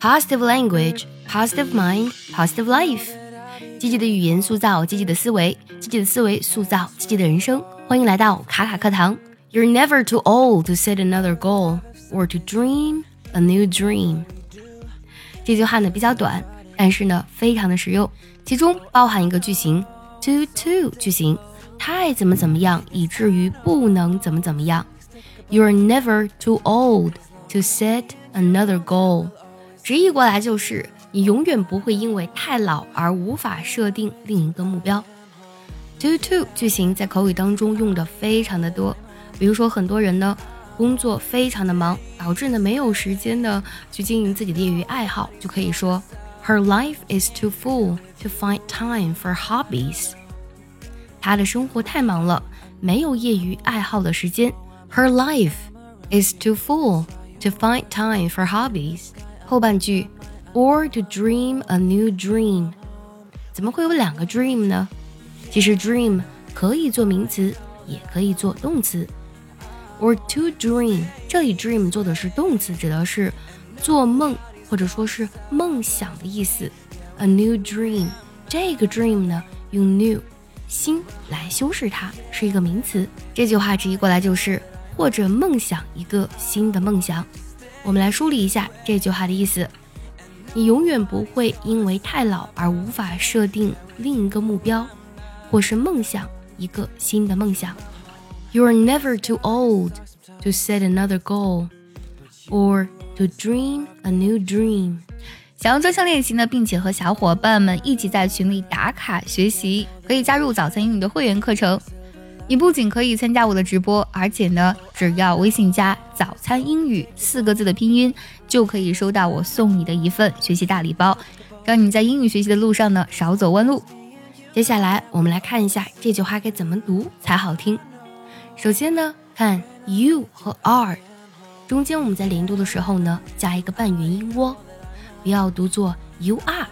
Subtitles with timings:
[0.00, 3.08] Positive language, positive mind, positive life。
[3.78, 7.62] 积极的语言塑造积极的思维，积极的思维塑造积极的人生。
[7.86, 9.16] 欢迎来到卡卡课堂。
[9.52, 14.24] You're never too old to set another goal or to dream a new dream。
[15.44, 16.42] 这句话呢比较短，
[16.76, 18.10] 但是呢非常的实用，
[18.44, 19.84] 其中包含一个句型
[20.20, 21.38] too too 句型，
[21.78, 24.84] 太怎么怎么样，以至于不能怎么怎么样。
[25.50, 27.12] You're never too old
[27.50, 29.28] to set another goal。
[29.87, 35.01] 直译过来就是，你永远不会因为太老而无法设定另一个目标。
[36.01, 38.93] To to 句型在口语当中用的非常的多，
[39.39, 40.37] 比如说很多人呢
[40.75, 46.03] 工作非常的忙，导致呢没有时间呢去经营自己的业余爱好，就可以说
[46.45, 50.11] Her life is too full to find time for hobbies。
[51.21, 52.43] 她的生活太忙了，
[52.81, 54.51] 没有业余爱好的时间。
[54.93, 55.53] Her life
[56.11, 57.05] is too full
[57.39, 59.11] to find time for hobbies。
[59.49, 60.05] 后半句
[60.53, 62.69] ，or to dream a new dream，
[63.53, 64.85] 怎么会有两个 dream 呢？
[65.49, 66.21] 其实 dream
[66.53, 67.55] 可以做名词，
[67.87, 69.07] 也可以做动词。
[70.01, 73.31] or to dream，这里 dream 做的是动词，指的是
[73.81, 74.35] 做梦
[74.69, 76.69] 或者说是梦想的意思。
[77.19, 78.07] a new dream，
[78.49, 80.19] 这个 dream 呢，用 new
[80.67, 83.07] 新来修饰它，是一个名词。
[83.33, 84.61] 这句话直译过来就是
[84.97, 87.25] 或者梦想一个新的梦想。
[87.87, 89.65] 我们来梳理一下这句话的意思：
[90.53, 94.85] 你永远不会因为太老而无法设定另一个目标，
[95.49, 97.73] 或是梦想一个新的梦想。
[98.51, 99.93] You are never too old
[100.43, 101.69] to set another goal
[102.49, 104.97] or to dream a new dream。
[105.55, 111.79] 想要专项练习呢，并且和小伙伴们一起在群里打卡学习，可以加入早餐英语的会员课程。
[112.49, 118.13] 你不仅可以参加我的直播，而且呢，只要微信加“早餐英语”四个字的拼音，
[118.47, 121.17] 就可以收到我送你的一份学习大礼包，
[121.65, 123.83] 让你在英语学习的路上呢少走弯路。
[124.53, 127.77] 接下来我们来看一下这句话该怎么读才好听。
[128.55, 130.97] 首先呢，看 you 和 are
[131.67, 134.55] 中间，我们在连读的时候呢，加一个半元音窝，
[135.21, 136.65] 不要读作 you are，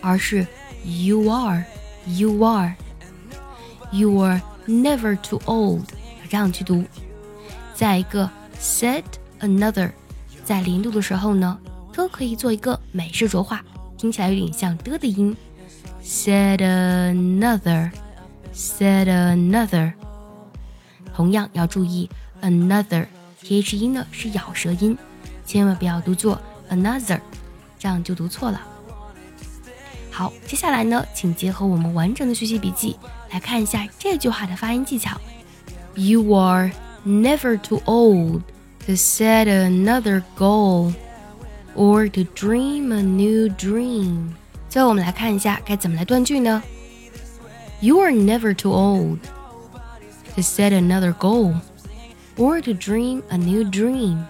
[0.00, 0.44] 而是
[0.84, 4.42] you are，you are，you are。
[4.66, 5.84] Never too old，
[6.28, 6.84] 这样去读。
[7.74, 8.30] 再一个
[8.60, 9.02] ，said
[9.40, 9.90] another，
[10.44, 11.58] 在零度的时候呢，
[11.92, 13.60] 都可以做一个美式浊化，
[13.98, 15.36] 听起来有点像的的音。
[16.04, 19.92] Said another，said another。
[21.14, 22.08] 同样要注意
[22.40, 24.96] ，another，th 音呢是咬舌音，
[25.44, 26.40] 千万不要读作
[26.70, 27.20] another，
[27.78, 28.58] 这样就读错了。
[30.11, 32.97] 好，接下来呢，请结合我们完整的学习笔记
[33.31, 35.19] 来看一下这句话的发音技巧。
[35.95, 36.71] You are
[37.05, 38.41] never too old
[38.85, 40.93] to set another goal
[41.75, 44.29] or to dream a new dream。
[44.69, 46.63] 最后我们来看一下该怎么来断句呢？
[47.79, 49.19] You are never too old
[50.35, 51.55] to set another goal
[52.37, 54.23] or to dream a new dream。